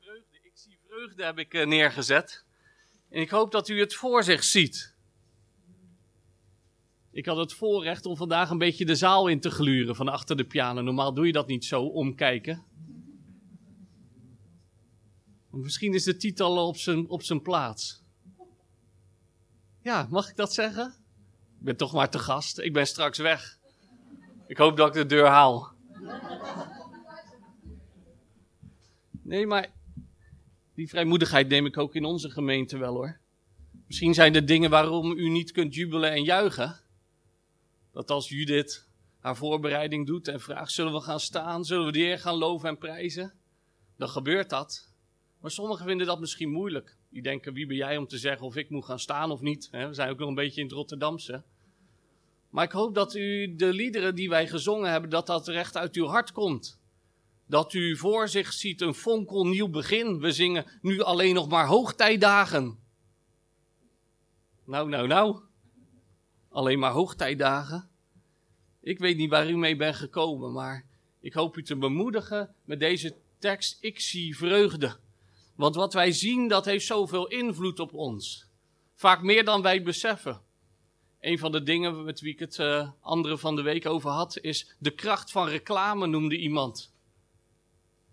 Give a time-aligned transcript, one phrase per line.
[0.00, 2.44] Vreugde, ik zie vreugde heb ik eh, neergezet.
[3.10, 4.94] En ik hoop dat u het voor zich ziet.
[7.10, 10.36] Ik had het voorrecht om vandaag een beetje de zaal in te gluren van achter
[10.36, 10.80] de piano.
[10.80, 12.64] Normaal doe je dat niet zo, omkijken.
[15.50, 18.02] Misschien is de titel op zijn, op zijn plaats.
[19.82, 20.94] Ja, mag ik dat zeggen?
[21.58, 22.58] Ik ben toch maar te gast.
[22.58, 23.58] Ik ben straks weg.
[24.46, 25.76] Ik hoop dat ik de deur haal.
[29.28, 29.72] Nee, maar
[30.74, 33.18] die vrijmoedigheid neem ik ook in onze gemeente wel hoor.
[33.86, 36.80] Misschien zijn er dingen waarom u niet kunt jubelen en juichen.
[37.92, 38.88] Dat als Judith
[39.18, 41.64] haar voorbereiding doet en vraagt: zullen we gaan staan?
[41.64, 43.32] Zullen we de Heer gaan loven en prijzen?
[43.96, 44.92] Dan gebeurt dat.
[45.40, 46.96] Maar sommigen vinden dat misschien moeilijk.
[47.08, 49.68] Die denken: wie ben jij om te zeggen of ik moet gaan staan of niet?
[49.70, 51.42] We zijn ook nog een beetje in het Rotterdamse.
[52.50, 55.96] Maar ik hoop dat u de liederen die wij gezongen hebben, dat dat recht uit
[55.96, 56.77] uw hart komt.
[57.48, 60.18] Dat u voor zich ziet een fonkelnieuw begin.
[60.18, 62.78] We zingen nu alleen nog maar hoogtijdagen.
[64.64, 65.40] Nou, nou, nou.
[66.48, 67.88] Alleen maar hoogtijdagen.
[68.80, 70.86] Ik weet niet waar u mee bent gekomen, maar
[71.20, 73.78] ik hoop u te bemoedigen met deze tekst.
[73.80, 74.96] Ik zie vreugde.
[75.54, 78.46] Want wat wij zien, dat heeft zoveel invloed op ons.
[78.94, 80.40] Vaak meer dan wij beseffen.
[81.20, 84.38] Een van de dingen met wie ik het uh, andere van de week over had,
[84.38, 86.92] is de kracht van reclame, noemde iemand.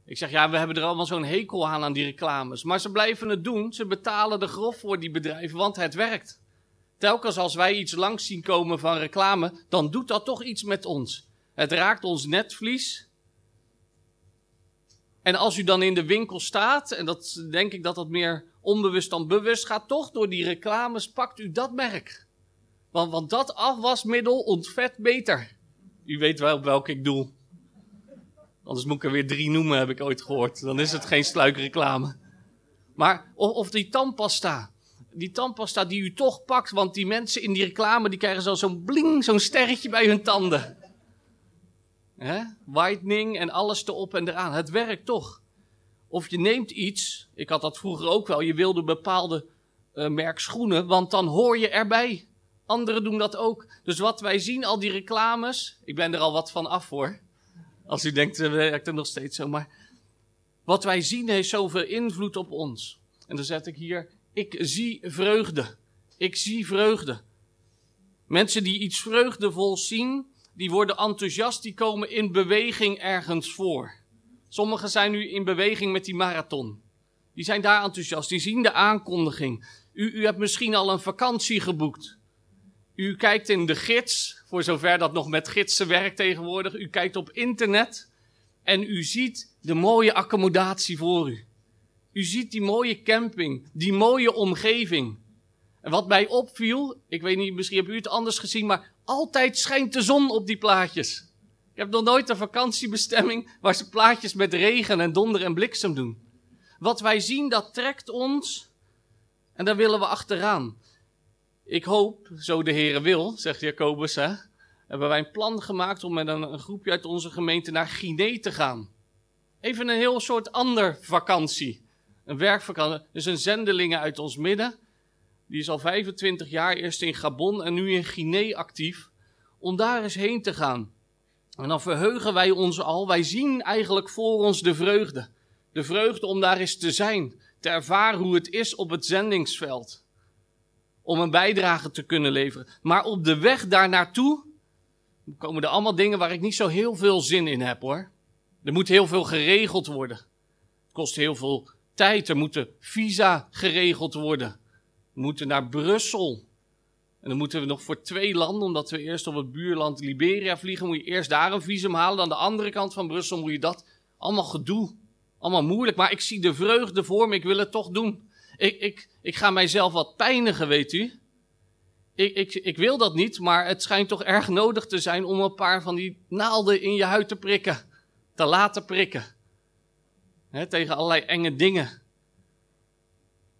[0.06, 2.64] Ik zeg, ja, we hebben er allemaal zo'n hekel aan aan die reclames.
[2.64, 3.74] Maar ze blijven het doen.
[3.74, 6.42] Ze betalen de grof voor die bedrijven, want het werkt.
[6.98, 10.86] Telkens als wij iets langs zien komen van reclame, dan doet dat toch iets met
[10.86, 11.28] ons.
[11.54, 13.08] Het raakt ons netvlies.
[15.22, 18.46] En als u dan in de winkel staat, en dat denk ik dat dat meer
[18.62, 22.28] onbewust dan bewust gaat, toch door die reclames pakt u dat merk.
[22.92, 25.56] Want, want dat afwasmiddel ontvet beter.
[26.06, 27.34] U weet wel op welk ik doel.
[28.66, 30.62] Anders moet ik er weer drie noemen, heb ik ooit gehoord.
[30.62, 32.16] Dan is het geen sluikreclame.
[32.96, 34.72] Maar of, of die tandpasta.
[35.12, 38.54] Die tandpasta die u toch pakt, want die mensen in die reclame die krijgen zo
[38.54, 40.78] zo'n bling, zo'n sterretje bij hun tanden.
[42.18, 42.44] Hè?
[42.66, 44.54] Whitening en alles erop en eraan.
[44.54, 45.42] Het werkt toch.
[46.08, 49.46] Of je neemt iets, ik had dat vroeger ook wel, je wilde bepaalde
[49.94, 52.28] uh, merk schoenen, want dan hoor je erbij.
[52.66, 53.68] Anderen doen dat ook.
[53.84, 57.20] Dus wat wij zien, al die reclames, ik ben er al wat van af hoor.
[57.86, 59.48] Als u denkt, dat werkt het nog steeds zo.
[59.48, 59.68] Maar
[60.64, 63.00] wat wij zien heeft zoveel invloed op ons.
[63.28, 65.76] En dan zet ik hier, ik zie vreugde.
[66.18, 67.22] Ik zie vreugde.
[68.28, 73.94] Mensen die iets vreugdevol zien, die worden enthousiast, die komen in beweging ergens voor.
[74.48, 76.82] Sommigen zijn nu in beweging met die marathon.
[77.34, 79.68] Die zijn daar enthousiast, die zien de aankondiging.
[79.94, 82.18] U, u hebt misschien al een vakantie geboekt.
[82.96, 86.74] U kijkt in de gids, voor zover dat nog met gidsen werkt tegenwoordig.
[86.74, 88.12] U kijkt op internet
[88.64, 91.46] en u ziet de mooie accommodatie voor u.
[92.12, 95.18] U ziet die mooie camping, die mooie omgeving.
[95.82, 99.58] En wat mij opviel, ik weet niet, misschien hebt u het anders gezien, maar altijd
[99.58, 101.26] schijnt de zon op die plaatjes.
[101.72, 105.94] Ik heb nog nooit een vakantiebestemming waar ze plaatjes met regen en donder en bliksem
[105.94, 106.18] doen.
[106.80, 108.70] Wat wij zien, dat trekt ons
[109.54, 110.78] en daar willen we achteraan.
[111.68, 114.34] Ik hoop, zo de Heere wil, zegt Jacobus, hè,
[114.88, 118.40] hebben wij een plan gemaakt om met een, een groepje uit onze gemeente naar Guinea
[118.40, 118.90] te gaan.
[119.62, 121.86] Even een heel soort ander vakantie.
[122.26, 123.08] Een werkvakantie.
[123.14, 124.76] Dus een zendelingen uit ons midden.
[125.48, 129.10] Die is al 25 jaar eerst in Gabon en nu in Guinea actief.
[129.60, 130.94] Om daar eens heen te gaan.
[131.58, 133.08] En dan verheugen wij ons al.
[133.08, 135.28] Wij zien eigenlijk voor ons de vreugde.
[135.72, 137.42] De vreugde om daar eens te zijn.
[137.60, 140.05] Te ervaren hoe het is op het zendingsveld
[141.06, 142.68] om een bijdrage te kunnen leveren.
[142.82, 144.44] Maar op de weg daar naartoe
[145.38, 148.12] komen er allemaal dingen waar ik niet zo heel veel zin in heb hoor.
[148.64, 150.18] Er moet heel veel geregeld worden.
[150.18, 152.30] Het kost heel veel tijd.
[152.30, 154.60] Er moeten visa geregeld worden.
[155.14, 156.44] We moeten naar Brussel.
[157.22, 160.58] En dan moeten we nog voor twee landen, omdat we eerst op het buurland Liberia
[160.58, 162.20] vliegen, moet je eerst daar een visum halen.
[162.24, 163.86] Aan de andere kant van Brussel moet je dat.
[164.18, 164.96] Allemaal gedoe.
[165.40, 165.98] Allemaal moeilijk.
[165.98, 167.36] Maar ik zie de vreugde voor me.
[167.36, 168.30] Ik wil het toch doen.
[168.58, 171.20] Ik, ik, ik ga mijzelf wat pijnigen, weet u.
[172.16, 175.40] Ik, ik, ik wil dat niet, maar het schijnt toch erg nodig te zijn om
[175.40, 177.90] een paar van die naalden in je huid te prikken.
[178.36, 179.26] Te laten prikken.
[180.70, 182.02] tegen allerlei enge dingen.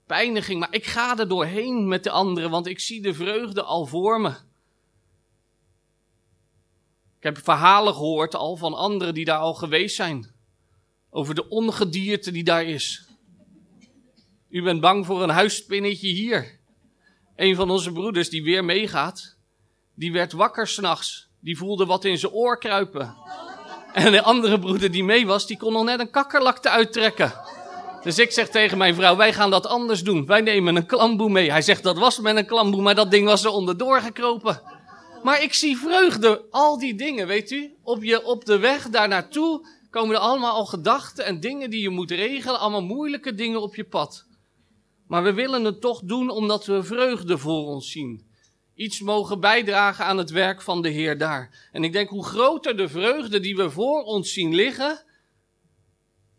[0.06, 3.86] Pijniging, maar ik ga er doorheen met de anderen, want ik zie de vreugde al
[3.86, 4.30] voor me.
[7.18, 10.32] Ik heb verhalen gehoord al van anderen die daar al geweest zijn.
[11.10, 13.05] Over de ongedierte die daar is.
[14.50, 16.60] U bent bang voor een huisspinnetje hier.
[17.36, 19.38] Een van onze broeders die weer meegaat,
[19.96, 21.30] die werd wakker s'nachts.
[21.40, 23.16] Die voelde wat in zijn oor kruipen.
[23.94, 27.34] En de andere broeder die mee was, die kon nog net een kakkerlakte uittrekken.
[28.04, 30.26] Dus ik zeg tegen mijn vrouw, wij gaan dat anders doen.
[30.26, 31.52] Wij nemen een klamboe mee.
[31.52, 34.62] Hij zegt, dat was met een klamboe, maar dat ding was er onderdoor gekropen.
[35.24, 37.76] Maar ik zie vreugde, al die dingen, weet u.
[37.84, 41.82] Op, je, op de weg daar naartoe komen er allemaal al gedachten en dingen die
[41.82, 42.60] je moet regelen.
[42.60, 44.26] Allemaal moeilijke dingen op je pad.
[45.08, 48.26] Maar we willen het toch doen omdat we vreugde voor ons zien.
[48.74, 51.70] Iets mogen bijdragen aan het werk van de Heer daar.
[51.72, 55.04] En ik denk, hoe groter de vreugde die we voor ons zien liggen,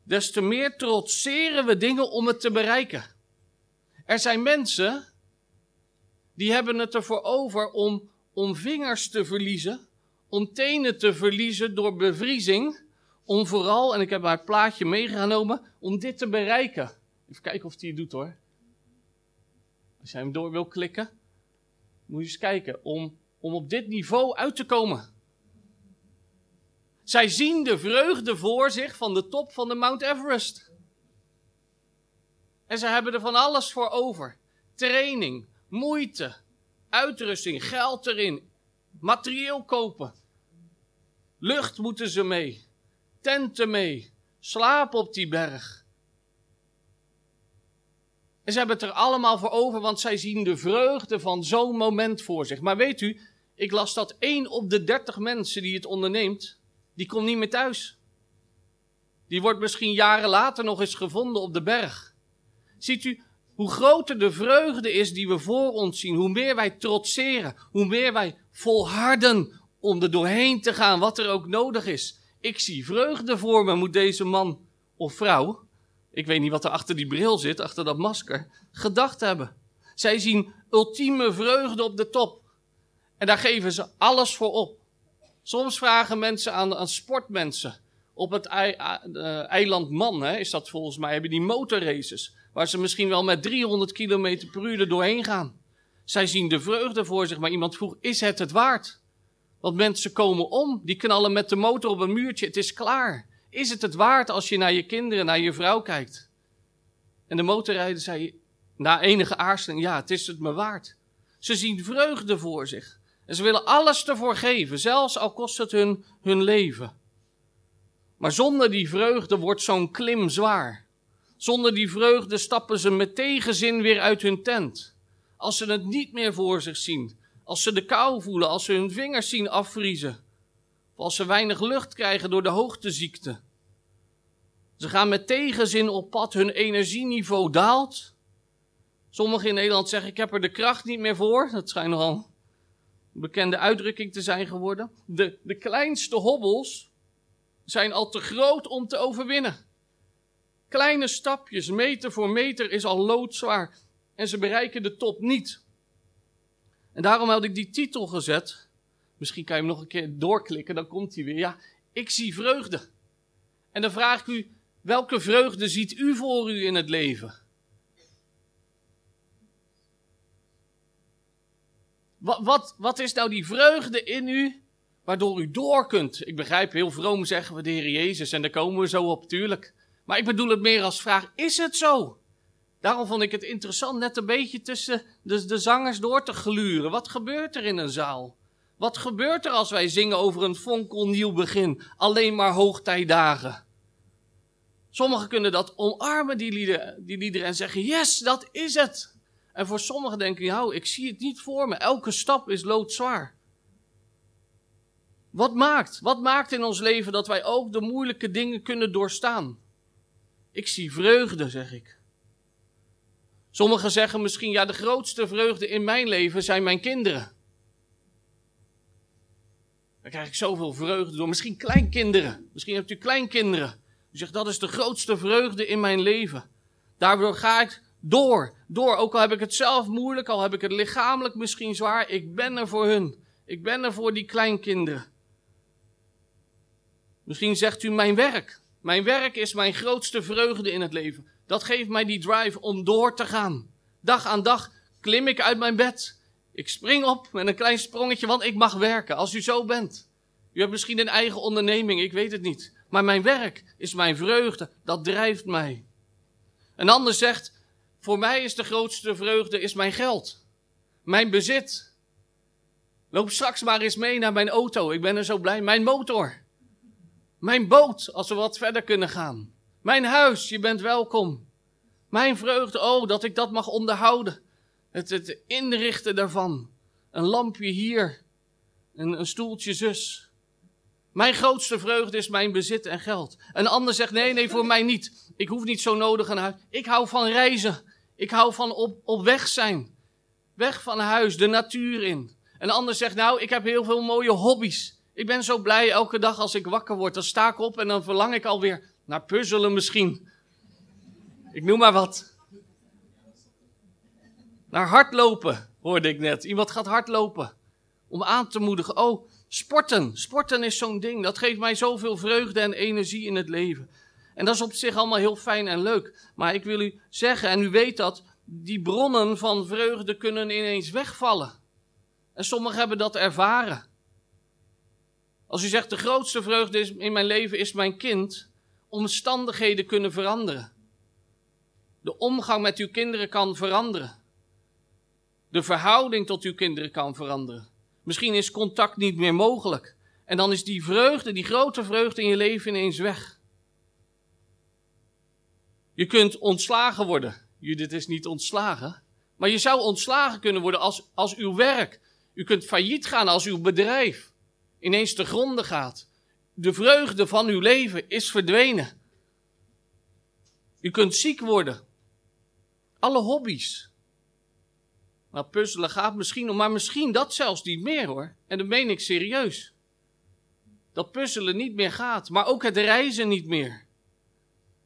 [0.02, 3.04] des te meer trotseren we dingen om het te bereiken.
[4.04, 5.04] Er zijn mensen
[6.34, 9.88] die hebben het ervoor over om, om vingers te verliezen,
[10.28, 12.84] om tenen te verliezen door bevriezing,
[13.24, 16.90] om vooral, en ik heb haar plaatje meegenomen, om dit te bereiken.
[17.30, 18.36] Even kijken of hij het doet hoor.
[20.06, 21.18] Als jij hem door wil klikken,
[22.04, 25.14] moet je eens kijken, om, om op dit niveau uit te komen.
[27.02, 30.70] Zij zien de vreugde voor zich van de top van de Mount Everest.
[32.66, 34.38] En ze hebben er van alles voor over.
[34.74, 36.36] Training, moeite,
[36.88, 38.50] uitrusting, geld erin,
[39.00, 40.14] materieel kopen.
[41.38, 42.66] Lucht moeten ze mee,
[43.20, 45.85] tenten mee, slapen op die berg.
[48.46, 51.76] En ze hebben het er allemaal voor over, want zij zien de vreugde van zo'n
[51.76, 52.60] moment voor zich.
[52.60, 53.20] Maar weet u,
[53.54, 56.58] ik las dat één op de dertig mensen die het onderneemt,
[56.94, 57.98] die komt niet meer thuis.
[59.28, 62.14] Die wordt misschien jaren later nog eens gevonden op de berg.
[62.78, 63.22] Ziet u,
[63.54, 67.86] hoe groter de vreugde is die we voor ons zien, hoe meer wij trotseren, hoe
[67.86, 72.18] meer wij volharden om er doorheen te gaan, wat er ook nodig is.
[72.40, 74.60] Ik zie vreugde voor me, moet deze man
[74.96, 75.65] of vrouw,
[76.16, 79.56] ik weet niet wat er achter die bril zit, achter dat masker, gedacht hebben.
[79.94, 82.40] Zij zien ultieme vreugde op de top.
[83.18, 84.78] En daar geven ze alles voor op.
[85.42, 87.80] Soms vragen mensen aan, aan sportmensen.
[88.14, 92.34] Op het eh, eiland Man hè, is dat volgens mij, hebben die motorraces.
[92.52, 95.60] Waar ze misschien wel met 300 km per uur er doorheen gaan.
[96.04, 99.00] Zij zien de vreugde voor zich, maar iemand vroeg, is het het waard?
[99.60, 103.35] Want mensen komen om, die knallen met de motor op een muurtje, het is klaar.
[103.56, 106.30] Is het het waard als je naar je kinderen, naar je vrouw kijkt?
[107.26, 108.40] En de motorrijder zei,
[108.76, 110.96] na enige aarzeling, ja, het is het me waard.
[111.38, 112.98] Ze zien vreugde voor zich.
[113.26, 116.96] En ze willen alles ervoor geven, zelfs al kost het hun hun leven.
[118.16, 120.86] Maar zonder die vreugde wordt zo'n klim zwaar.
[121.36, 124.94] Zonder die vreugde stappen ze met tegenzin weer uit hun tent.
[125.36, 128.72] Als ze het niet meer voor zich zien, als ze de kou voelen, als ze
[128.72, 130.24] hun vingers zien afvriezen,
[130.94, 133.44] of als ze weinig lucht krijgen door de hoogteziekte.
[134.76, 138.14] Ze gaan met tegenzin op pad, hun energieniveau daalt.
[139.10, 141.48] Sommigen in Nederland zeggen: Ik heb er de kracht niet meer voor.
[141.52, 142.34] Dat schijnt nogal
[143.20, 144.90] bekende uitdrukking te zijn geworden.
[145.04, 146.90] De, de kleinste hobbels
[147.64, 149.56] zijn al te groot om te overwinnen.
[150.68, 153.78] Kleine stapjes, meter voor meter, is al loodzwaar.
[154.14, 155.60] En ze bereiken de top niet.
[156.92, 158.68] En daarom had ik die titel gezet.
[159.16, 161.38] Misschien kan je hem nog een keer doorklikken, dan komt hij weer.
[161.38, 161.56] Ja,
[161.92, 162.88] ik zie vreugde.
[163.72, 164.55] En dan vraag ik u,
[164.86, 167.34] welke vreugde ziet u voor u in het leven?
[172.18, 174.62] Wat, wat, wat is nou die vreugde in u,
[175.04, 176.26] waardoor u door kunt?
[176.28, 179.28] Ik begrijp, heel vroom zeggen we de Heer Jezus en daar komen we zo op,
[179.28, 179.74] tuurlijk.
[180.04, 182.20] Maar ik bedoel het meer als vraag, is het zo?
[182.80, 186.90] Daarom vond ik het interessant net een beetje tussen de, de zangers door te gluren.
[186.90, 188.36] Wat gebeurt er in een zaal?
[188.76, 191.82] Wat gebeurt er als wij zingen over een fonkelnieuw begin?
[191.96, 193.65] Alleen maar hoogtijdagen.
[194.96, 199.14] Sommigen kunnen dat omarmen, die liederen, die liederen, en zeggen: Yes, dat is het.
[199.52, 201.74] En voor sommigen denken, nou, ik zie het niet voor me.
[201.74, 203.36] Elke stap is loodzwaar.
[205.30, 206.00] Wat maakt?
[206.00, 209.58] Wat maakt in ons leven dat wij ook de moeilijke dingen kunnen doorstaan?
[210.50, 211.98] Ik zie vreugde, zeg ik.
[213.50, 217.32] Sommigen zeggen misschien, ja, de grootste vreugde in mijn leven zijn mijn kinderen.
[220.02, 221.28] Daar krijg ik zoveel vreugde door.
[221.28, 222.50] Misschien kleinkinderen.
[222.52, 223.84] Misschien hebt u kleinkinderen.
[224.16, 226.50] U zegt, dat is de grootste vreugde in mijn leven.
[226.98, 228.96] Daardoor ga ik door, door.
[228.96, 232.34] Ook al heb ik het zelf moeilijk, al heb ik het lichamelijk misschien zwaar, ik
[232.34, 233.24] ben er voor hun.
[233.44, 235.06] Ik ben er voor die kleinkinderen.
[237.24, 238.60] Misschien zegt u mijn werk.
[238.80, 241.28] Mijn werk is mijn grootste vreugde in het leven.
[241.46, 243.70] Dat geeft mij die drive om door te gaan.
[244.00, 244.70] Dag aan dag
[245.00, 246.20] klim ik uit mijn bed.
[246.52, 249.16] Ik spring op met een klein sprongetje, want ik mag werken.
[249.16, 250.08] Als u zo bent.
[250.52, 252.75] U hebt misschien een eigen onderneming, ik weet het niet.
[252.88, 254.70] Maar mijn werk is mijn vreugde.
[254.84, 255.86] Dat drijft mij.
[256.76, 257.52] Een ander zegt:
[258.00, 260.46] voor mij is de grootste vreugde is mijn geld.
[261.02, 261.94] Mijn bezit.
[263.10, 264.90] Loop straks maar eens mee naar mijn auto.
[264.90, 265.60] Ik ben er zo blij.
[265.62, 266.44] Mijn motor.
[267.38, 269.54] Mijn boot, als we wat verder kunnen gaan.
[269.82, 271.48] Mijn huis, je bent welkom.
[272.08, 274.42] Mijn vreugde, oh, dat ik dat mag onderhouden.
[274.90, 276.70] Het, het inrichten daarvan.
[277.10, 278.22] Een lampje hier,
[278.94, 280.30] een, een stoeltje zus.
[281.16, 283.36] Mijn grootste vreugde is mijn bezit en geld.
[283.52, 285.32] Een ander zegt, nee, nee, voor mij niet.
[285.36, 286.54] Ik hoef niet zo nodig een huis.
[286.70, 287.82] Ik hou van reizen.
[288.16, 289.96] Ik hou van op, op weg zijn.
[290.54, 292.36] Weg van huis, de natuur in.
[292.58, 294.98] Een ander zegt, nou, ik heb heel veel mooie hobby's.
[295.14, 297.14] Ik ben zo blij elke dag als ik wakker word.
[297.14, 300.28] Dan sta ik op en dan verlang ik alweer naar puzzelen misschien.
[301.52, 302.34] Ik noem maar wat.
[304.70, 306.44] Naar hardlopen, hoorde ik net.
[306.44, 307.56] Iemand gaat hardlopen.
[308.08, 308.96] Om aan te moedigen.
[308.96, 310.16] Oh, sporten.
[310.16, 311.22] Sporten is zo'n ding.
[311.22, 313.90] Dat geeft mij zoveel vreugde en energie in het leven.
[314.34, 316.30] En dat is op zich allemaal heel fijn en leuk.
[316.34, 320.90] Maar ik wil u zeggen, en u weet dat, die bronnen van vreugde kunnen ineens
[320.90, 321.52] wegvallen.
[322.34, 323.84] En sommigen hebben dat ervaren.
[325.46, 328.50] Als u zegt, de grootste vreugde is, in mijn leven is mijn kind,
[328.88, 330.72] omstandigheden kunnen veranderen.
[332.00, 334.22] De omgang met uw kinderen kan veranderen.
[335.50, 337.68] De verhouding tot uw kinderen kan veranderen.
[338.06, 339.96] Misschien is contact niet meer mogelijk.
[340.24, 343.40] En dan is die vreugde, die grote vreugde in je leven ineens weg.
[345.94, 347.48] Je kunt ontslagen worden.
[347.58, 349.02] Judith is niet ontslagen.
[349.36, 352.00] Maar je zou ontslagen kunnen worden als, als uw werk.
[352.34, 354.32] U kunt failliet gaan als uw bedrijf
[354.80, 356.08] ineens te gronden gaat.
[356.54, 359.00] De vreugde van uw leven is verdwenen.
[360.80, 361.86] U kunt ziek worden.
[362.98, 363.90] Alle hobby's.
[365.32, 368.34] Nou, puzzelen gaat misschien om, maar misschien dat zelfs niet meer hoor.
[368.46, 369.72] En dat meen ik serieus.
[370.92, 373.84] Dat puzzelen niet meer gaat, maar ook het reizen niet meer.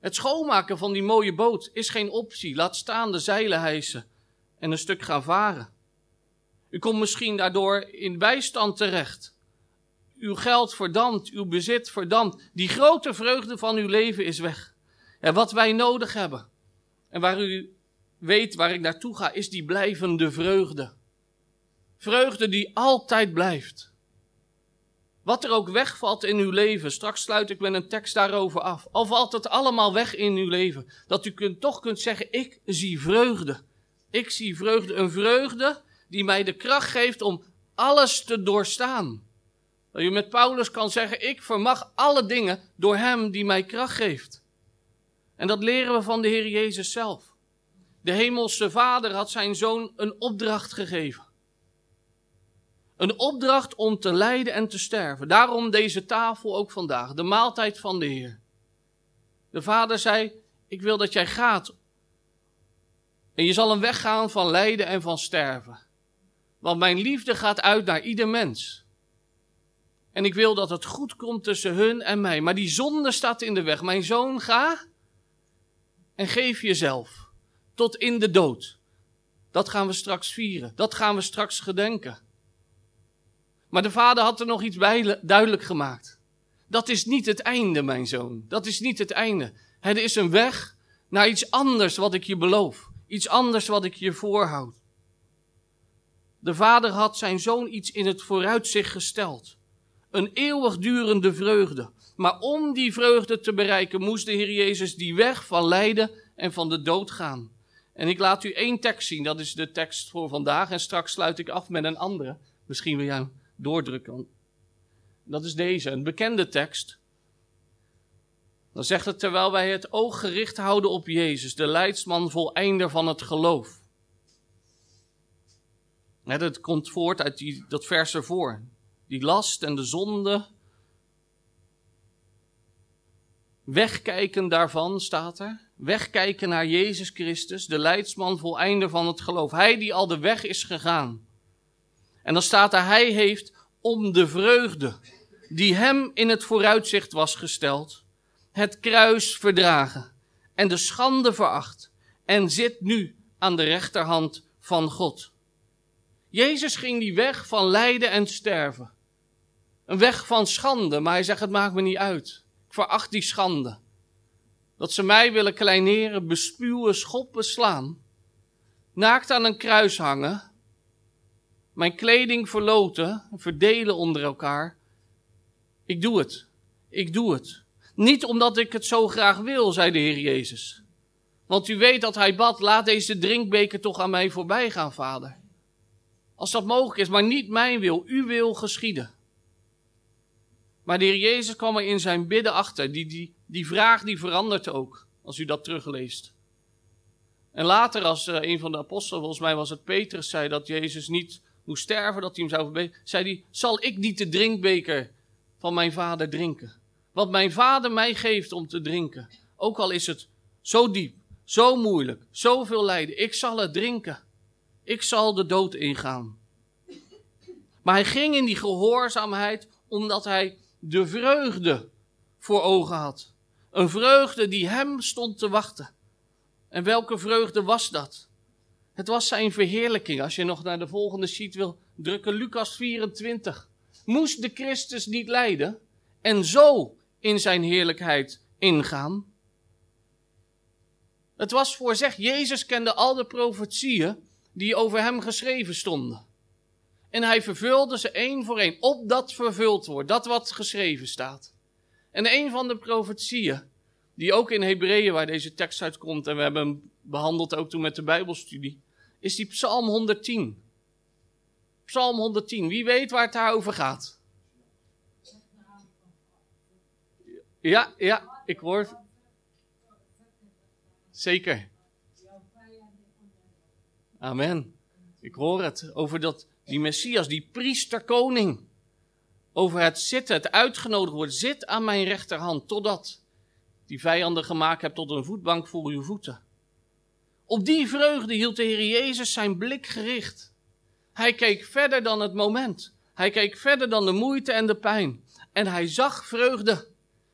[0.00, 2.54] Het schoonmaken van die mooie boot is geen optie.
[2.54, 4.06] Laat staan de zeilen hijsen
[4.58, 5.72] en een stuk gaan varen.
[6.70, 9.34] U komt misschien daardoor in bijstand terecht.
[10.18, 12.50] Uw geld verdampt, uw bezit verdampt.
[12.52, 14.74] Die grote vreugde van uw leven is weg.
[15.20, 16.48] En wat wij nodig hebben,
[17.08, 17.74] en waar u
[18.20, 20.92] weet waar ik naartoe ga, is die blijvende vreugde.
[21.98, 23.92] Vreugde die altijd blijft.
[25.22, 28.86] Wat er ook wegvalt in uw leven, straks sluit ik met een tekst daarover af.
[28.90, 32.60] Al valt het allemaal weg in uw leven, dat u kunt, toch kunt zeggen, ik
[32.64, 33.60] zie vreugde.
[34.10, 39.28] Ik zie vreugde, een vreugde die mij de kracht geeft om alles te doorstaan.
[39.92, 43.94] Dat je met Paulus kan zeggen, ik vermag alle dingen door hem die mij kracht
[43.96, 44.42] geeft.
[45.36, 47.29] En dat leren we van de Heer Jezus zelf.
[48.00, 51.24] De hemelse vader had zijn zoon een opdracht gegeven.
[52.96, 55.28] Een opdracht om te lijden en te sterven.
[55.28, 58.40] Daarom deze tafel ook vandaag, de maaltijd van de Heer.
[59.50, 60.32] De vader zei,
[60.68, 61.74] ik wil dat jij gaat.
[63.34, 65.78] En je zal een weg gaan van lijden en van sterven.
[66.58, 68.84] Want mijn liefde gaat uit naar ieder mens.
[70.12, 72.40] En ik wil dat het goed komt tussen hun en mij.
[72.40, 73.82] Maar die zonde staat in de weg.
[73.82, 74.84] Mijn zoon, ga
[76.14, 77.29] en geef jezelf
[77.80, 78.78] tot in de dood.
[79.50, 80.72] Dat gaan we straks vieren.
[80.74, 82.18] Dat gaan we straks gedenken.
[83.68, 86.18] Maar de vader had er nog iets bij duidelijk gemaakt.
[86.66, 88.44] Dat is niet het einde, mijn zoon.
[88.48, 89.52] Dat is niet het einde.
[89.80, 90.76] Het is een weg
[91.08, 92.88] naar iets anders wat ik je beloof.
[93.06, 94.74] Iets anders wat ik je voorhoud.
[96.38, 99.56] De vader had zijn zoon iets in het vooruitzicht gesteld.
[100.10, 101.90] Een eeuwigdurende vreugde.
[102.16, 106.52] Maar om die vreugde te bereiken moest de Heer Jezus die weg van lijden en
[106.52, 107.58] van de dood gaan.
[108.00, 110.70] En ik laat u één tekst zien, dat is de tekst voor vandaag.
[110.70, 112.38] En straks sluit ik af met een andere.
[112.66, 114.28] Misschien wil jij doordrukken.
[115.24, 116.98] Dat is deze, een bekende tekst.
[118.72, 123.06] Dan zegt het terwijl wij het oog gericht houden op Jezus, de leidsman voleinder van
[123.06, 123.80] het geloof.
[126.24, 128.62] Het komt voort uit die, dat vers ervoor.
[129.06, 130.46] Die last en de zonde.
[133.64, 135.69] Wegkijken daarvan staat er.
[135.80, 139.50] Wegkijken naar Jezus Christus, de leidsman voleinde van het geloof.
[139.50, 141.26] Hij die al de weg is gegaan.
[142.22, 144.98] En dan staat er, hij heeft om de vreugde
[145.48, 148.04] die hem in het vooruitzicht was gesteld,
[148.52, 150.12] het kruis verdragen
[150.54, 151.90] en de schande veracht
[152.24, 155.32] en zit nu aan de rechterhand van God.
[156.28, 158.90] Jezus ging die weg van lijden en sterven.
[159.86, 162.44] Een weg van schande, maar hij zegt: Het maakt me niet uit.
[162.68, 163.78] Ik veracht die schande.
[164.80, 167.98] Dat ze mij willen kleineren, bespuwen, schoppen, slaan.
[168.92, 170.50] Naakt aan een kruis hangen.
[171.72, 174.76] Mijn kleding verloten, verdelen onder elkaar.
[175.86, 176.46] Ik doe het.
[176.88, 177.62] Ik doe het.
[177.94, 180.82] Niet omdat ik het zo graag wil, zei de Heer Jezus.
[181.46, 185.36] Want u weet dat hij bad, laat deze drinkbeker toch aan mij voorbij gaan, vader.
[186.34, 189.10] Als dat mogelijk is, maar niet mijn wil, uw wil geschieden.
[190.82, 192.92] Maar de Heer Jezus kwam er in zijn bidden achter.
[192.92, 196.32] Die, die, die vraag die verandert ook, als u dat terugleest.
[197.52, 200.66] En later, als uh, een van de apostelen, volgens mij was het Petrus, zei dat
[200.66, 204.28] Jezus niet moest sterven, dat hij hem zou verbeteren, zei hij, zal ik niet de
[204.28, 205.10] drinkbeker
[205.58, 206.72] van mijn vader drinken?
[207.12, 210.28] Wat mijn vader mij geeft om te drinken, ook al is het
[210.60, 211.14] zo diep,
[211.44, 214.22] zo moeilijk, zoveel lijden, ik zal het drinken.
[214.84, 216.38] Ik zal de dood ingaan.
[217.82, 221.88] Maar hij ging in die gehoorzaamheid omdat hij de vreugde
[222.38, 223.32] voor ogen had.
[223.70, 225.94] Een vreugde die hem stond te wachten.
[226.68, 228.28] En welke vreugde was dat?
[228.92, 230.22] Het was zijn verheerlijking.
[230.22, 233.68] Als je nog naar de volgende sheet wil drukken, Lucas 24.
[234.04, 235.78] Moest de Christus niet lijden
[236.20, 239.24] en zo in zijn heerlijkheid ingaan?
[241.36, 246.26] Het was voor zeg, Jezus kende al de profetieën die over hem geschreven stonden.
[247.10, 251.54] En hij vervulde ze één voor één, opdat vervuld wordt, dat wat geschreven staat.
[252.10, 253.62] En een van de profetieën,
[254.14, 257.80] die ook in Hebreeën, waar deze tekst uitkomt, en we hebben hem behandeld ook toen
[257.80, 258.80] met de Bijbelstudie,
[259.18, 260.62] is die Psalm 110.
[261.84, 264.18] Psalm 110, wie weet waar het daarover gaat?
[267.60, 268.98] Ja, ja, ik hoor.
[271.10, 271.68] Zeker.
[274.18, 274.74] Amen.
[275.20, 278.60] Ik hoor het over dat, die Messias, die priesterkoning.
[279.52, 281.34] Over het zitten, het uitgenodigd worden.
[281.34, 283.20] Zit aan mijn rechterhand, totdat
[283.86, 286.42] die vijanden gemaakt hebt tot een voetbank voor uw voeten.
[287.46, 290.52] Op die vreugde hield de Heer Jezus zijn blik gericht.
[291.12, 292.94] Hij keek verder dan het moment.
[293.14, 295.24] Hij keek verder dan de moeite en de pijn.
[295.52, 296.88] En hij zag vreugde.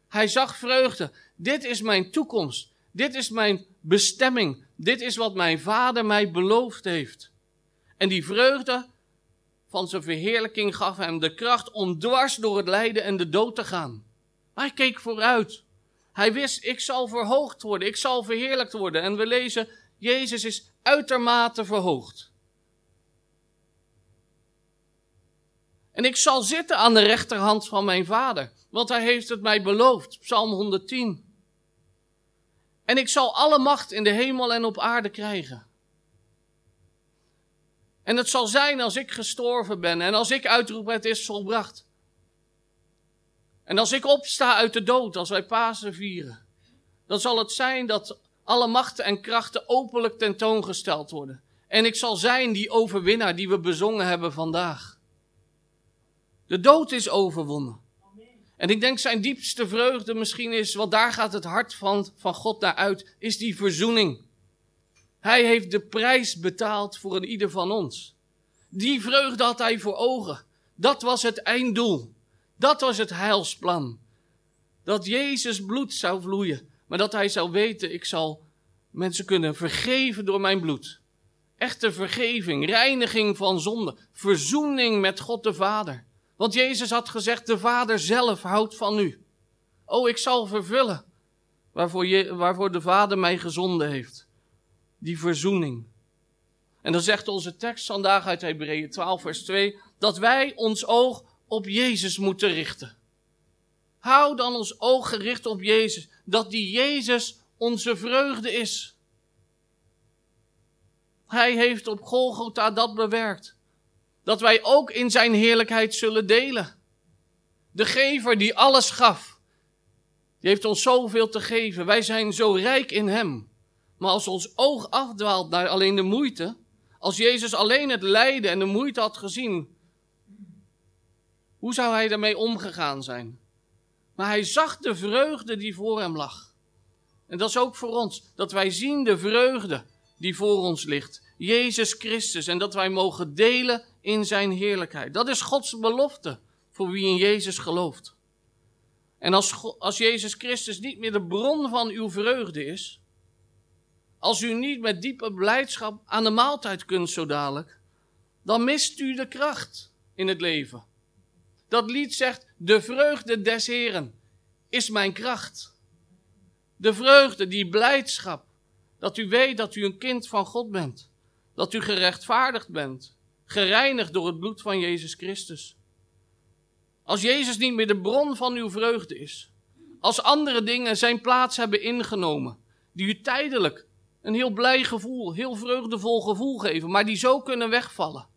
[0.08, 1.12] Hij zag vreugde.
[1.37, 2.73] Dit is mijn toekomst.
[2.90, 4.64] Dit is mijn bestemming.
[4.76, 7.30] Dit is wat mijn vader mij beloofd heeft.
[7.96, 8.87] En die vreugde
[9.76, 13.54] van zijn verheerlijking gaf hem de kracht om dwars door het lijden en de dood
[13.54, 14.04] te gaan.
[14.54, 15.62] Hij keek vooruit.
[16.12, 19.02] Hij wist, ik zal verhoogd worden, ik zal verheerlijkt worden.
[19.02, 19.68] En we lezen,
[19.99, 22.31] Jezus is uitermate verhoogd.
[25.92, 29.62] En ik zal zitten aan de rechterhand van mijn vader, want hij heeft het mij
[29.62, 30.18] beloofd.
[30.18, 31.24] Psalm 110.
[32.85, 35.66] En ik zal alle macht in de hemel en op aarde krijgen.
[38.07, 41.87] En het zal zijn als ik gestorven ben en als ik uitroep het is volbracht.
[43.64, 46.47] En als ik opsta uit de dood, als wij Pasen vieren,
[47.07, 51.42] dan zal het zijn dat alle machten en krachten openlijk tentoongesteld worden.
[51.69, 54.99] En ik zal zijn die overwinnaar die we bezongen hebben vandaag.
[56.47, 57.81] De dood is overwonnen.
[58.57, 62.35] En ik denk zijn diepste vreugde misschien is, want daar gaat het hart van, van
[62.35, 64.25] God naar uit, is die verzoening.
[65.26, 68.14] Hij heeft de prijs betaald voor een ieder van ons.
[68.68, 70.44] Die vreugde had hij voor ogen.
[70.74, 72.12] Dat was het einddoel.
[72.56, 73.98] Dat was het heilsplan.
[74.84, 78.42] Dat Jezus bloed zou vloeien, maar dat hij zou weten, ik zal
[78.90, 81.00] mensen kunnen vergeven door mijn bloed.
[81.56, 86.04] Echte vergeving, reiniging van zonde, verzoening met God de Vader.
[86.36, 89.24] Want Jezus had gezegd, de Vader zelf houdt van u.
[89.84, 91.04] Oh, ik zal vervullen
[91.72, 94.25] waarvoor, je, waarvoor de Vader mij gezonden heeft.
[94.98, 95.87] Die verzoening.
[96.82, 101.24] En dan zegt onze tekst vandaag uit Hebreeën 12, vers 2, dat wij ons oog
[101.46, 102.96] op Jezus moeten richten.
[103.98, 108.98] Hou dan ons oog gericht op Jezus, dat die Jezus onze vreugde is.
[111.26, 113.56] Hij heeft op Golgotha dat bewerkt
[114.26, 116.78] dat wij ook in zijn heerlijkheid zullen delen.
[117.72, 119.40] De gever die alles gaf,
[120.40, 121.87] die heeft ons zoveel te geven.
[121.87, 123.50] Wij zijn zo rijk in hem.
[123.96, 126.56] Maar als ons oog afdwaalt naar alleen de moeite,
[126.98, 129.68] als Jezus alleen het lijden en de moeite had gezien,
[131.59, 133.38] hoe zou hij daarmee omgegaan zijn?
[134.14, 136.54] Maar hij zag de vreugde die voor hem lag.
[137.26, 139.85] En dat is ook voor ons, dat wij zien de vreugde
[140.18, 141.22] die voor ons ligt.
[141.37, 142.46] Jezus Christus.
[142.46, 145.14] En dat wij mogen delen in zijn heerlijkheid.
[145.14, 146.38] Dat is Gods belofte
[146.70, 148.14] voor wie in Jezus gelooft.
[149.18, 153.00] En als, als Jezus Christus niet meer de bron van uw vreugde is,
[154.26, 157.80] als u niet met diepe blijdschap aan de maaltijd kunt zo dadelijk,
[158.42, 160.84] dan mist u de kracht in het leven.
[161.68, 164.14] Dat lied zegt, de vreugde des Heren
[164.68, 165.74] is mijn kracht.
[166.76, 168.44] De vreugde, die blijdschap,
[168.98, 171.10] dat u weet dat u een kind van God bent,
[171.54, 175.76] dat u gerechtvaardigd bent, gereinigd door het bloed van Jezus Christus.
[177.02, 179.50] Als Jezus niet meer de bron van uw vreugde is,
[180.00, 182.58] als andere dingen zijn plaats hebben ingenomen,
[182.92, 183.86] die u tijdelijk
[184.26, 188.28] een heel blij gevoel, heel vreugdevol gevoel geven, maar die zo kunnen wegvallen.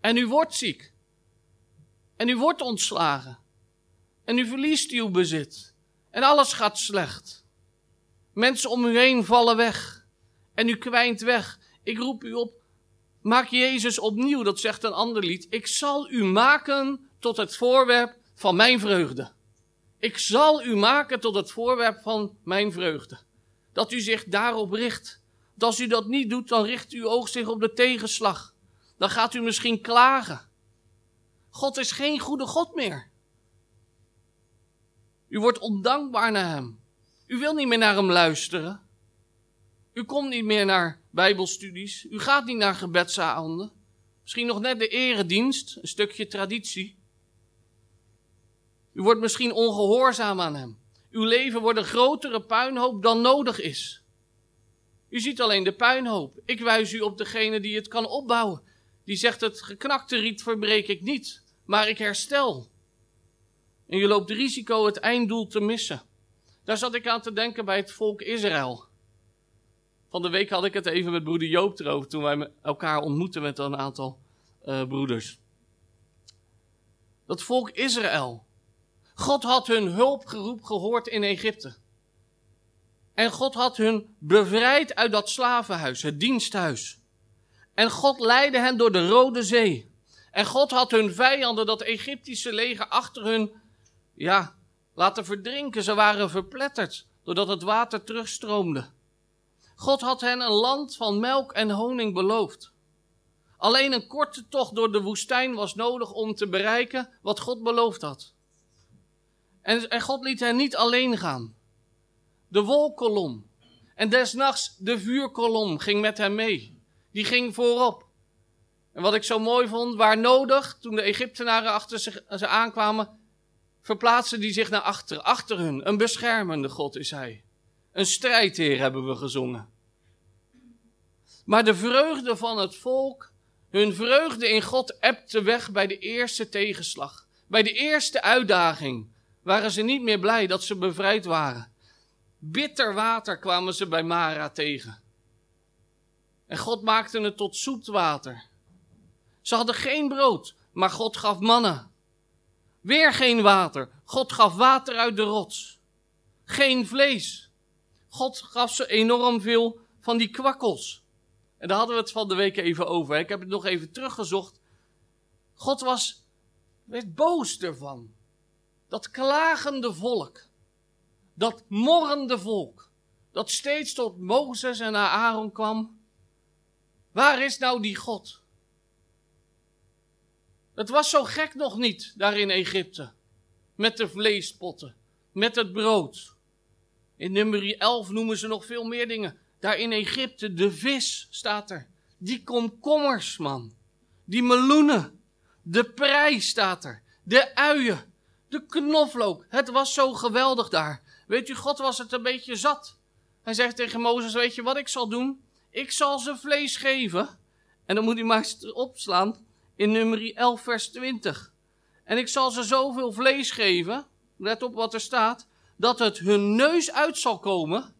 [0.00, 0.92] En u wordt ziek.
[2.16, 3.38] En u wordt ontslagen.
[4.24, 5.74] En u verliest uw bezit.
[6.10, 7.44] En alles gaat slecht.
[8.32, 10.06] Mensen om u heen vallen weg.
[10.54, 11.58] En u kwijnt weg.
[11.82, 12.52] Ik roep u op,
[13.22, 15.46] maak Jezus opnieuw, dat zegt een ander lied.
[15.50, 19.32] Ik zal u maken tot het voorwerp van mijn vreugde.
[19.98, 23.26] Ik zal u maken tot het voorwerp van mijn vreugde.
[23.78, 25.20] Dat u zich daarop richt.
[25.54, 28.54] Dat als u dat niet doet, dan richt uw oog zich op de tegenslag.
[28.96, 30.48] Dan gaat u misschien klagen.
[31.50, 33.10] God is geen goede God meer.
[35.28, 36.80] U wordt ondankbaar naar Hem.
[37.26, 38.80] U wil niet meer naar Hem luisteren.
[39.92, 42.04] U komt niet meer naar Bijbelstudies.
[42.04, 43.72] U gaat niet naar gebedsavonden.
[44.22, 46.98] Misschien nog net de eredienst, een stukje traditie.
[48.92, 50.78] U wordt misschien ongehoorzaam aan Hem.
[51.10, 54.02] Uw leven wordt een grotere puinhoop dan nodig is.
[55.08, 56.40] U ziet alleen de puinhoop.
[56.44, 58.62] Ik wijs u op degene die het kan opbouwen.
[59.04, 62.68] Die zegt: Het geknakte riet verbreek ik niet, maar ik herstel.
[63.88, 66.02] En je loopt risico het einddoel te missen.
[66.64, 68.84] Daar zat ik aan te denken bij het volk Israël.
[70.10, 73.42] Van de week had ik het even met broeder Joop erover toen wij elkaar ontmoetten
[73.42, 74.18] met een aantal
[74.64, 75.38] uh, broeders.
[77.26, 78.46] Dat volk Israël.
[79.18, 81.76] God had hun hulpgeroep gehoord in Egypte.
[83.14, 87.00] En God had hun bevrijd uit dat slavenhuis, het diensthuis.
[87.74, 89.94] En God leidde hen door de Rode Zee.
[90.30, 93.52] En God had hun vijanden, dat Egyptische leger, achter hun,
[94.14, 94.54] ja,
[94.94, 95.82] laten verdrinken.
[95.82, 98.90] Ze waren verpletterd, doordat het water terugstroomde.
[99.74, 102.72] God had hen een land van melk en honing beloofd.
[103.56, 108.02] Alleen een korte tocht door de woestijn was nodig om te bereiken wat God beloofd
[108.02, 108.36] had.
[109.68, 111.54] En, God liet hen niet alleen gaan.
[112.48, 113.46] De wolkolom
[113.94, 116.82] en desnachts de vuurkolom ging met hem mee.
[117.12, 118.06] Die ging voorop.
[118.92, 123.18] En wat ik zo mooi vond, waar nodig, toen de Egyptenaren achter zich, ze aankwamen,
[123.82, 125.88] verplaatsten die zich naar achter, achter hun.
[125.88, 127.44] Een beschermende God is hij.
[127.92, 129.68] Een strijdheer hebben we gezongen.
[131.44, 133.32] Maar de vreugde van het volk,
[133.70, 137.26] hun vreugde in God ebte weg bij de eerste tegenslag.
[137.46, 139.16] Bij de eerste uitdaging
[139.48, 141.72] waren ze niet meer blij dat ze bevrijd waren.
[142.38, 145.02] Bitter water kwamen ze bij Mara tegen.
[146.46, 148.44] En God maakte het tot zoet water.
[149.40, 151.90] Ze hadden geen brood, maar God gaf mannen.
[152.80, 153.90] Weer geen water.
[154.04, 155.78] God gaf water uit de rots.
[156.44, 157.50] Geen vlees.
[158.08, 161.02] God gaf ze enorm veel van die kwakkels.
[161.58, 163.18] En daar hadden we het van de week even over.
[163.18, 164.60] Ik heb het nog even teruggezocht.
[165.54, 166.24] God was,
[166.84, 168.16] werd boos ervan.
[168.88, 170.46] Dat klagende volk.
[171.34, 172.90] Dat morrende volk.
[173.30, 176.00] Dat steeds tot Mozes en naar Aaron kwam.
[177.12, 178.40] Waar is nou die God?
[180.74, 183.12] Het was zo gek nog niet daar in Egypte.
[183.74, 184.94] Met de vleespotten.
[185.32, 186.34] Met het brood.
[187.16, 189.38] In nummer 11 noemen ze nog veel meer dingen.
[189.58, 191.88] Daar in Egypte, de vis staat er.
[192.18, 193.72] Die komkommers, man.
[194.24, 195.20] Die meloenen.
[195.62, 197.02] De prei staat er.
[197.22, 198.07] De uien.
[198.48, 199.44] De knoflook.
[199.48, 201.02] Het was zo geweldig daar.
[201.26, 202.98] Weet u, God was het een beetje zat.
[203.42, 205.42] Hij zegt tegen Mozes, weet je wat ik zal doen?
[205.70, 207.38] Ik zal ze vlees geven.
[207.86, 211.52] En dan moet u maar opslaan in nummer 11 vers 20.
[212.04, 214.06] En ik zal ze zoveel vlees geven,
[214.36, 217.94] let op wat er staat, dat het hun neus uit zal komen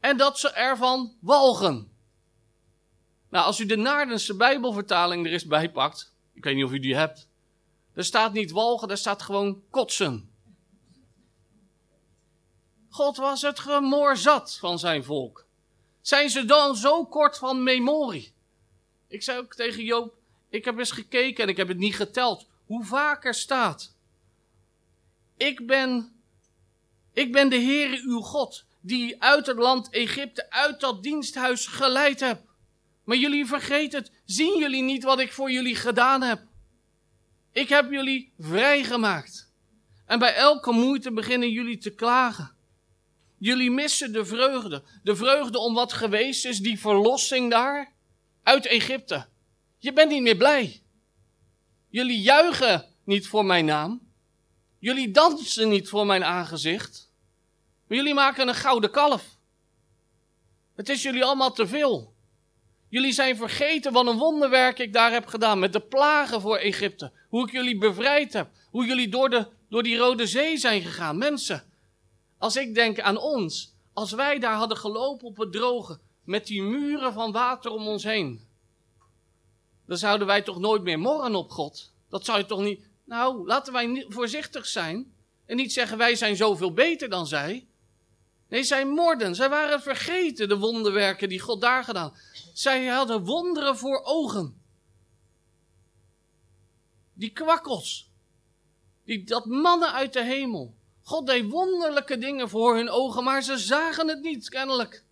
[0.00, 1.92] en dat ze ervan walgen.
[3.30, 6.78] Nou, als u de Naardense Bijbelvertaling er eens bij pakt, ik weet niet of u
[6.78, 7.28] die hebt,
[7.94, 10.30] er staat niet walgen, daar staat gewoon kotsen.
[12.88, 15.46] God was het gemoor zat van zijn volk.
[16.00, 18.32] Zijn ze dan zo kort van memorie?
[19.08, 20.14] Ik zei ook tegen Joop,
[20.48, 23.94] ik heb eens gekeken en ik heb het niet geteld, hoe vaak er staat.
[25.36, 26.12] Ik ben,
[27.12, 32.20] ik ben de Heere uw God, die uit het land Egypte, uit dat diensthuis geleid
[32.20, 32.42] heb.
[33.04, 34.10] Maar jullie vergeten het.
[34.24, 36.42] Zien jullie niet wat ik voor jullie gedaan heb?
[37.54, 39.52] Ik heb jullie vrijgemaakt.
[40.06, 42.56] En bij elke moeite beginnen jullie te klagen.
[43.38, 44.82] Jullie missen de vreugde.
[45.02, 47.92] De vreugde om wat geweest is, die verlossing daar
[48.42, 49.26] uit Egypte.
[49.78, 50.82] Je bent niet meer blij.
[51.88, 54.12] Jullie juichen niet voor mijn naam.
[54.78, 57.10] Jullie dansen niet voor mijn aangezicht.
[57.88, 59.38] Jullie maken een gouden kalf.
[60.74, 62.13] Het is jullie allemaal te veel.
[62.94, 67.12] Jullie zijn vergeten wat een wonderwerk ik daar heb gedaan met de plagen voor Egypte.
[67.28, 68.50] Hoe ik jullie bevrijd heb.
[68.70, 71.18] Hoe jullie door, de, door die Rode Zee zijn gegaan.
[71.18, 71.64] Mensen,
[72.38, 76.62] als ik denk aan ons, als wij daar hadden gelopen op het droge, met die
[76.62, 78.40] muren van water om ons heen,
[79.86, 81.92] dan zouden wij toch nooit meer morren op God.
[82.08, 85.14] Dat zou je toch niet, Nou, laten wij voorzichtig zijn
[85.46, 87.66] en niet zeggen wij zijn zoveel beter dan zij.
[88.54, 89.34] Nee, zij morden.
[89.34, 92.16] Zij waren vergeten, de wonderwerken die God daar gedaan.
[92.52, 94.62] Zij hadden wonderen voor ogen.
[97.14, 98.10] Die kwakkels.
[99.04, 100.74] Die, dat mannen uit de hemel.
[101.02, 105.04] God deed wonderlijke dingen voor hun ogen, maar ze zagen het niet, kennelijk.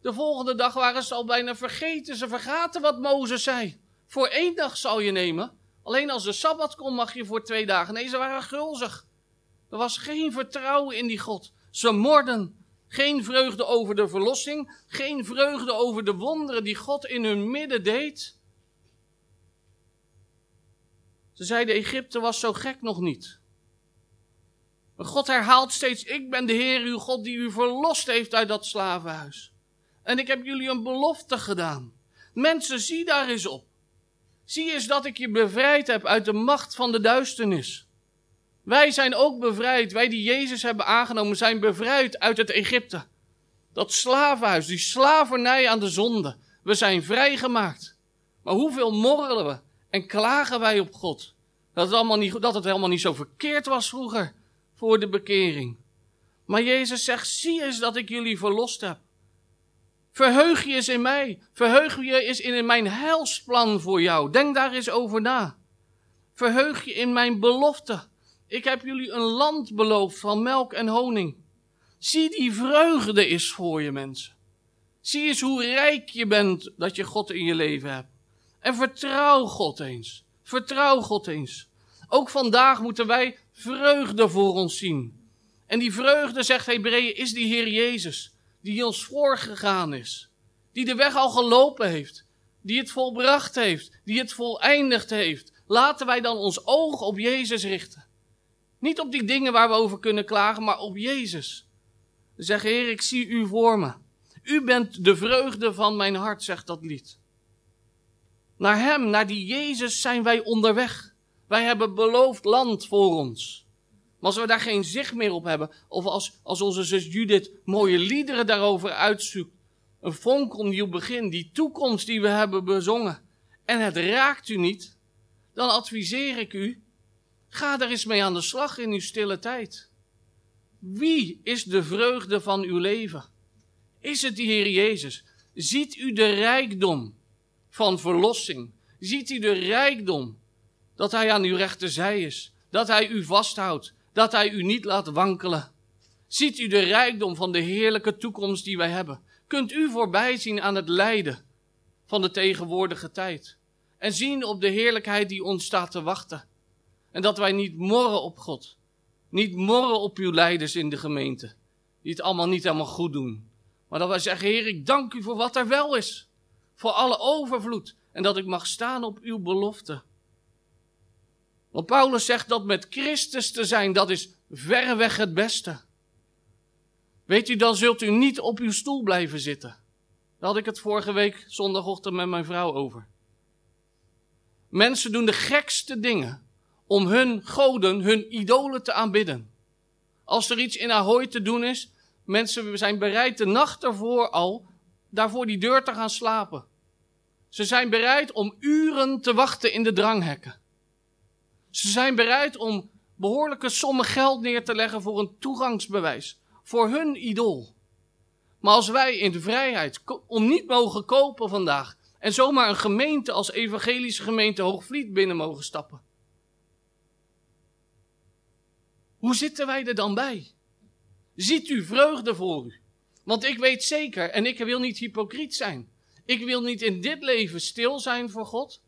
[0.00, 2.16] De volgende dag waren ze al bijna vergeten.
[2.16, 3.80] Ze vergaten wat Mozes zei.
[4.06, 5.58] Voor één dag zal je nemen.
[5.82, 7.94] Alleen als de Sabbat komt mag je voor twee dagen.
[7.94, 9.06] Nee, ze waren gulzig.
[9.70, 11.52] Er was geen vertrouwen in die God.
[11.70, 12.63] Ze morden.
[12.94, 14.82] Geen vreugde over de verlossing.
[14.86, 18.36] Geen vreugde over de wonderen die God in hun midden deed.
[21.32, 23.38] Ze zeiden: Egypte was zo gek nog niet.
[24.96, 28.48] Maar God herhaalt steeds: Ik ben de Heer, uw God, die u verlost heeft uit
[28.48, 29.52] dat slavenhuis.
[30.02, 31.92] En ik heb jullie een belofte gedaan.
[32.34, 33.66] Mensen, zie daar eens op.
[34.44, 37.86] Zie eens dat ik je bevrijd heb uit de macht van de duisternis.
[38.64, 39.92] Wij zijn ook bevrijd.
[39.92, 43.04] Wij die Jezus hebben aangenomen, zijn bevrijd uit het Egypte.
[43.72, 46.36] Dat slavenhuis, die slavernij aan de zonde.
[46.62, 47.96] We zijn vrijgemaakt.
[48.42, 49.58] Maar hoeveel morrelen we
[49.90, 51.34] en klagen wij op God?
[51.74, 54.34] Dat het, allemaal niet, dat het helemaal niet zo verkeerd was vroeger
[54.74, 55.76] voor de bekering.
[56.46, 58.98] Maar Jezus zegt: zie eens dat ik jullie verlost heb.
[60.10, 61.42] Verheug je eens in mij.
[61.52, 64.30] Verheug je eens in mijn heilsplan voor jou.
[64.30, 65.56] Denk daar eens over na.
[66.34, 68.02] Verheug je in mijn belofte.
[68.54, 71.36] Ik heb jullie een land beloofd van melk en honing.
[71.98, 74.34] Zie die vreugde is voor je mensen.
[75.00, 78.08] Zie eens hoe rijk je bent dat je God in je leven hebt.
[78.60, 80.24] En vertrouw God eens.
[80.42, 81.68] Vertrouw God eens.
[82.08, 85.28] Ook vandaag moeten wij vreugde voor ons zien.
[85.66, 90.28] En die vreugde, zegt Hebreeën, is die Heer Jezus die ons voorgegaan is,
[90.72, 92.24] die de weg al gelopen heeft,
[92.60, 95.52] die het volbracht heeft, die het voleindigd heeft.
[95.66, 98.12] Laten wij dan ons oog op Jezus richten.
[98.84, 101.66] Niet op die dingen waar we over kunnen klagen, maar op Jezus.
[102.36, 103.92] Zeg, Heer, ik zie u voor me.
[104.42, 107.18] U bent de vreugde van mijn hart, zegt dat lied.
[108.56, 111.14] Naar Hem, naar die Jezus zijn wij onderweg.
[111.48, 113.66] Wij hebben beloofd land voor ons.
[114.18, 117.50] Maar als we daar geen zicht meer op hebben, of als, als onze zus Judith
[117.64, 119.54] mooie liederen daarover uitzoekt,
[120.00, 123.22] een fonkelnieuw begin, die toekomst die we hebben bezongen,
[123.64, 124.96] en het raakt u niet,
[125.54, 126.83] dan adviseer ik u,
[127.54, 129.90] ga er eens mee aan de slag in uw stille tijd.
[130.78, 133.24] Wie is de vreugde van uw leven?
[134.00, 135.24] Is het de Heer Jezus?
[135.54, 137.14] Ziet u de rijkdom
[137.68, 138.70] van verlossing?
[138.98, 140.38] Ziet u de rijkdom
[140.96, 142.52] dat Hij aan uw rechterzij is?
[142.70, 143.94] Dat Hij u vasthoudt?
[144.12, 145.72] dat Hij u niet laat wankelen.
[146.26, 149.20] Ziet u de rijkdom van de heerlijke toekomst die wij hebben?
[149.46, 151.44] Kunt u voorbij zien aan het lijden
[152.06, 153.56] van de tegenwoordige tijd?
[153.98, 156.52] En zien op de heerlijkheid die ons staat te wachten?
[157.14, 158.76] En dat wij niet morren op God.
[159.28, 161.54] Niet morren op uw leiders in de gemeente.
[162.02, 163.50] Die het allemaal niet helemaal goed doen.
[163.88, 166.28] Maar dat wij zeggen, Heer, ik dank u voor wat er wel is.
[166.74, 167.96] Voor alle overvloed.
[168.12, 170.02] En dat ik mag staan op uw belofte.
[171.70, 175.80] Want Paulus zegt dat met Christus te zijn, dat is verreweg het beste.
[177.24, 179.76] Weet u, dan zult u niet op uw stoel blijven zitten.
[180.38, 183.06] Daar had ik het vorige week zondagochtend met mijn vrouw over.
[184.68, 186.43] Mensen doen de gekste dingen
[186.86, 189.50] om hun goden, hun idolen te aanbidden.
[190.24, 191.90] Als er iets in Ahoy te doen is,
[192.24, 194.66] mensen zijn bereid de nacht ervoor al
[195.10, 196.64] daarvoor die deur te gaan slapen.
[197.48, 200.60] Ze zijn bereid om uren te wachten in de dranghekken.
[201.70, 206.38] Ze zijn bereid om behoorlijke sommen geld neer te leggen voor een toegangsbewijs.
[206.62, 207.74] Voor hun idool.
[208.60, 211.96] Maar als wij in de vrijheid om niet mogen kopen vandaag.
[212.18, 216.00] En zomaar een gemeente als evangelische gemeente Hoogvliet binnen mogen stappen.
[219.24, 220.46] Hoe zitten wij er dan bij?
[221.36, 222.74] Ziet u vreugde voor u?
[223.22, 225.88] Want ik weet zeker, en ik wil niet hypocriet zijn.
[226.24, 228.80] Ik wil niet in dit leven stil zijn voor God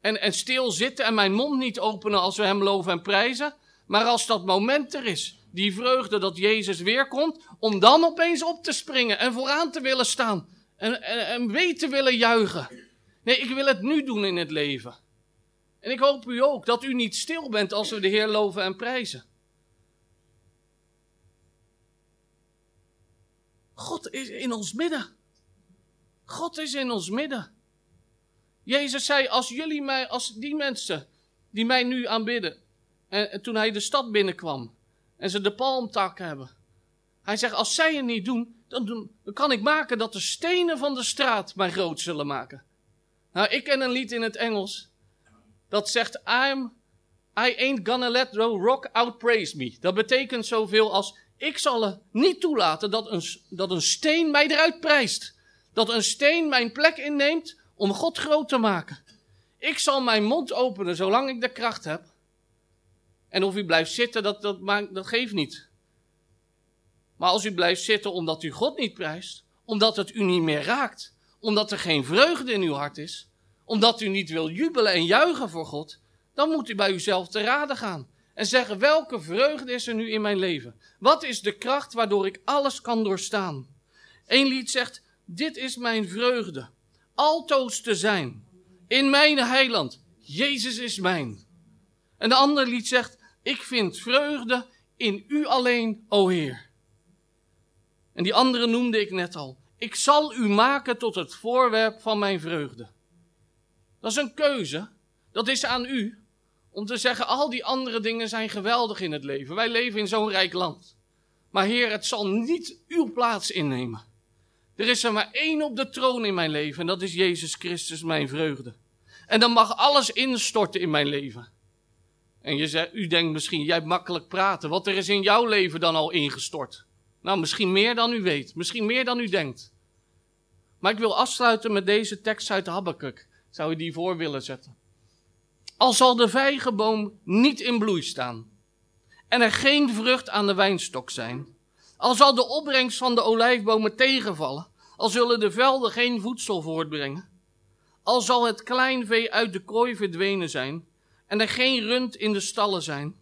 [0.00, 3.54] en, en stil zitten en mijn mond niet openen als we hem loven en prijzen.
[3.86, 8.44] Maar als dat moment er is, die vreugde dat Jezus weer komt, om dan opeens
[8.44, 12.68] op te springen en vooraan te willen staan en, en, en mee te willen juichen.
[13.22, 14.94] Nee, ik wil het nu doen in het leven.
[15.80, 18.62] En ik hoop u ook dat u niet stil bent als we de Heer loven
[18.62, 19.36] en prijzen.
[23.78, 25.06] God is in ons midden.
[26.24, 27.50] God is in ons midden.
[28.62, 31.06] Jezus zei, als jullie mij, als die mensen
[31.50, 32.56] die mij nu aanbidden,
[33.08, 34.74] en, toen hij de stad binnenkwam
[35.16, 36.50] en ze de palmtak hebben.
[37.22, 40.20] Hij zegt, als zij het niet doen dan, doen, dan kan ik maken dat de
[40.20, 42.64] stenen van de straat mij groot zullen maken.
[43.32, 44.88] Nou, ik ken een lied in het Engels
[45.68, 46.72] dat zegt, I'm,
[47.38, 49.76] I ain't gonna let the rock outpraise me.
[49.80, 54.80] Dat betekent zoveel als, ik zal niet toelaten dat een, dat een steen mij eruit
[54.80, 55.34] prijst.
[55.72, 58.98] Dat een steen mijn plek inneemt om God groot te maken.
[59.58, 62.02] Ik zal mijn mond openen zolang ik de kracht heb.
[63.28, 65.68] En of u blijft zitten, dat, dat, maakt, dat geeft niet.
[67.16, 70.62] Maar als u blijft zitten omdat u God niet prijst, omdat het u niet meer
[70.62, 73.28] raakt, omdat er geen vreugde in uw hart is,
[73.64, 75.98] omdat u niet wil jubelen en juichen voor God,
[76.34, 80.10] dan moet u bij uzelf te raden gaan en zeggen: welke vreugde is er nu
[80.10, 80.80] in mijn leven?
[80.98, 83.66] Wat is de kracht waardoor ik alles kan doorstaan?
[84.26, 86.68] Eén lied zegt: Dit is mijn vreugde,
[87.14, 88.44] altoos te zijn,
[88.86, 91.38] in mijn heiland, Jezus is mijn.
[92.18, 96.70] En de andere lied zegt: Ik vind vreugde in u alleen, o Heer.
[98.12, 99.58] En die andere noemde ik net al.
[99.76, 102.88] Ik zal u maken tot het voorwerp van mijn vreugde.
[104.00, 104.88] Dat is een keuze.
[105.32, 106.18] Dat is aan u.
[106.78, 109.54] Om te zeggen, al die andere dingen zijn geweldig in het leven.
[109.54, 110.96] Wij leven in zo'n rijk land.
[111.50, 114.04] Maar Heer, het zal niet uw plaats innemen.
[114.76, 116.80] Er is er maar één op de troon in mijn leven.
[116.80, 118.74] En dat is Jezus Christus, mijn vreugde.
[119.26, 121.48] En dan mag alles instorten in mijn leven.
[122.40, 124.70] En je zegt, u denkt misschien, jij makkelijk praten.
[124.70, 126.84] Wat er is in jouw leven dan al ingestort?
[127.22, 128.54] Nou, misschien meer dan u weet.
[128.54, 129.72] Misschien meer dan u denkt.
[130.78, 133.28] Maar ik wil afsluiten met deze tekst uit Habakkuk.
[133.50, 134.77] Zou je die voor willen zetten?
[135.78, 138.50] Al zal de vijgenboom niet in bloei staan
[139.28, 141.46] en er geen vrucht aan de wijnstok zijn,
[141.96, 147.28] al zal de opbrengst van de olijfbomen tegenvallen, al zullen de velden geen voedsel voortbrengen,
[148.02, 150.86] al zal het kleinvee uit de kooi verdwenen zijn
[151.26, 153.16] en er geen rund in de stallen zijn.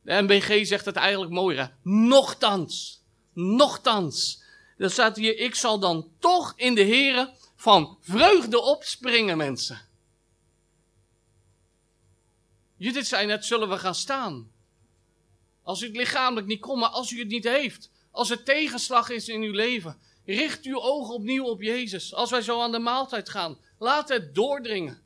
[0.00, 1.74] De MBG zegt het eigenlijk mooier.
[1.82, 4.42] Nochtans, nochtans.
[4.78, 9.90] Dan staat hier, ik zal dan toch in de heren van vreugde opspringen, mensen.
[12.82, 14.50] Judith zei net, zullen we gaan staan?
[15.62, 17.90] Als u het lichamelijk niet kon, maar als u het niet heeft.
[18.10, 19.98] Als er tegenslag is in uw leven.
[20.24, 22.14] Richt uw ogen opnieuw op Jezus.
[22.14, 23.58] Als wij zo aan de maaltijd gaan.
[23.78, 25.02] Laat het doordringen.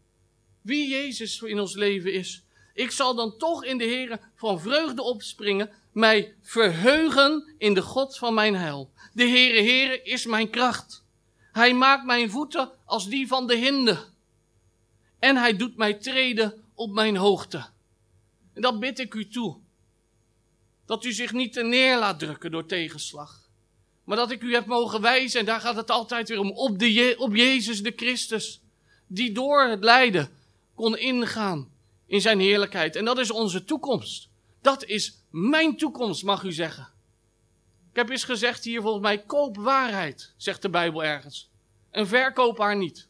[0.61, 2.43] Wie Jezus in ons leven is.
[2.75, 5.71] Ik zal dan toch in de Heer van vreugde opspringen.
[5.93, 8.91] Mij verheugen in de God van mijn heil.
[9.13, 11.05] De Heere Heere is mijn kracht.
[11.53, 14.05] Hij maakt mijn voeten als die van de hinde.
[15.19, 17.67] En hij doet mij treden op mijn hoogte.
[18.55, 19.57] En dat bid ik u toe.
[20.87, 23.49] Dat u zich niet neer laat drukken door tegenslag.
[24.05, 26.79] Maar dat ik u heb mogen wijzen, en daar gaat het altijd weer om, op,
[26.79, 28.61] de op Jezus de Christus.
[29.07, 30.31] Die door het lijden
[30.75, 31.71] kon ingaan
[32.07, 32.97] in zijn heerlijkheid.
[32.97, 34.29] En dat is onze toekomst.
[34.61, 36.89] Dat is mijn toekomst, mag u zeggen.
[37.91, 41.51] Ik heb eens gezegd hier volgens mij, koop waarheid, zegt de Bijbel ergens.
[41.91, 43.09] En verkoop haar niet.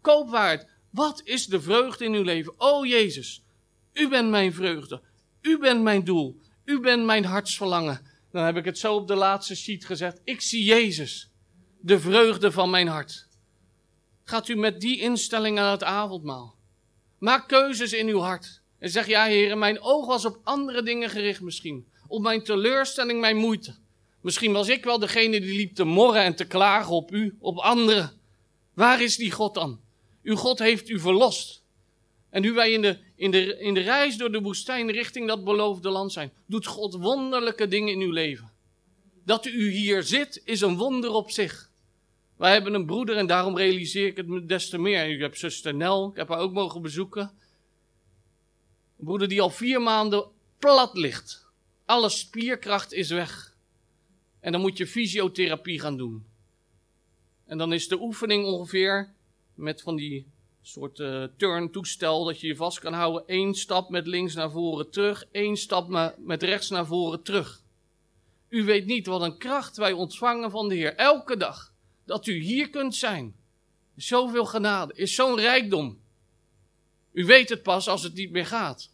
[0.00, 0.66] Koop waarheid.
[0.92, 2.54] Wat is de vreugde in uw leven?
[2.56, 3.42] O Jezus,
[3.92, 5.00] u bent mijn vreugde.
[5.40, 6.40] U bent mijn doel.
[6.64, 8.06] U bent mijn hartsverlangen.
[8.30, 10.20] Dan heb ik het zo op de laatste sheet gezegd.
[10.24, 11.30] Ik zie Jezus,
[11.80, 13.26] de vreugde van mijn hart.
[14.24, 16.56] Gaat u met die instelling aan het avondmaal.
[17.18, 18.60] Maak keuzes in uw hart.
[18.78, 21.86] En zeg, ja heren, mijn oog was op andere dingen gericht misschien.
[22.06, 23.74] Op mijn teleurstelling, mijn moeite.
[24.20, 27.58] Misschien was ik wel degene die liep te morren en te klagen op u, op
[27.58, 28.12] anderen.
[28.74, 29.80] Waar is die God dan?
[30.22, 31.62] Uw God heeft u verlost.
[32.30, 35.44] En nu wij in de, in, de, in de reis door de woestijn richting dat
[35.44, 38.52] beloofde land zijn, doet God wonderlijke dingen in uw leven.
[39.24, 41.70] Dat u hier zit, is een wonder op zich.
[42.36, 45.10] Wij hebben een broeder en daarom realiseer ik het me des te meer.
[45.10, 47.22] U hebt zuster Nel, ik heb haar ook mogen bezoeken.
[48.98, 50.24] Een broeder die al vier maanden
[50.58, 51.46] plat ligt.
[51.84, 53.56] Alle spierkracht is weg.
[54.40, 56.26] En dan moet je fysiotherapie gaan doen.
[57.46, 59.12] En dan is de oefening ongeveer
[59.54, 60.26] met van die
[60.62, 63.22] soort uh, turntoestel dat je je vast kan houden.
[63.26, 67.62] Eén stap met links naar voren terug, één stap met rechts naar voren terug.
[68.48, 71.72] U weet niet wat een kracht wij ontvangen van de Heer elke dag.
[72.04, 73.36] Dat u hier kunt zijn.
[73.96, 76.00] Zoveel genade, is zo'n rijkdom.
[77.12, 78.90] U weet het pas als het niet meer gaat.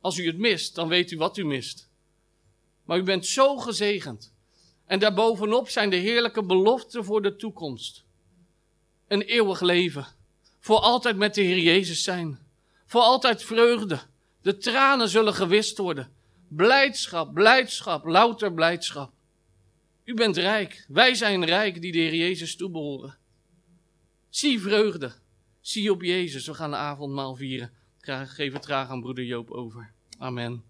[0.00, 1.90] Als u het mist, dan weet u wat u mist.
[2.84, 4.34] Maar u bent zo gezegend.
[4.84, 8.06] En daarbovenop zijn de heerlijke beloften voor de toekomst
[9.08, 10.06] een eeuwig leven.
[10.60, 12.38] Voor altijd met de Heer Jezus zijn.
[12.86, 14.00] Voor altijd vreugde.
[14.42, 16.12] De tranen zullen gewist worden.
[16.48, 19.12] Blijdschap, blijdschap, louter blijdschap.
[20.04, 20.84] U bent rijk.
[20.88, 23.16] Wij zijn rijk die de Heer Jezus toebehoren.
[24.28, 25.12] Zie vreugde.
[25.60, 26.46] Zie op Jezus.
[26.46, 27.72] We gaan de avondmaal vieren.
[28.00, 29.92] Geef het graag aan broeder Joop over.
[30.18, 30.67] Amen.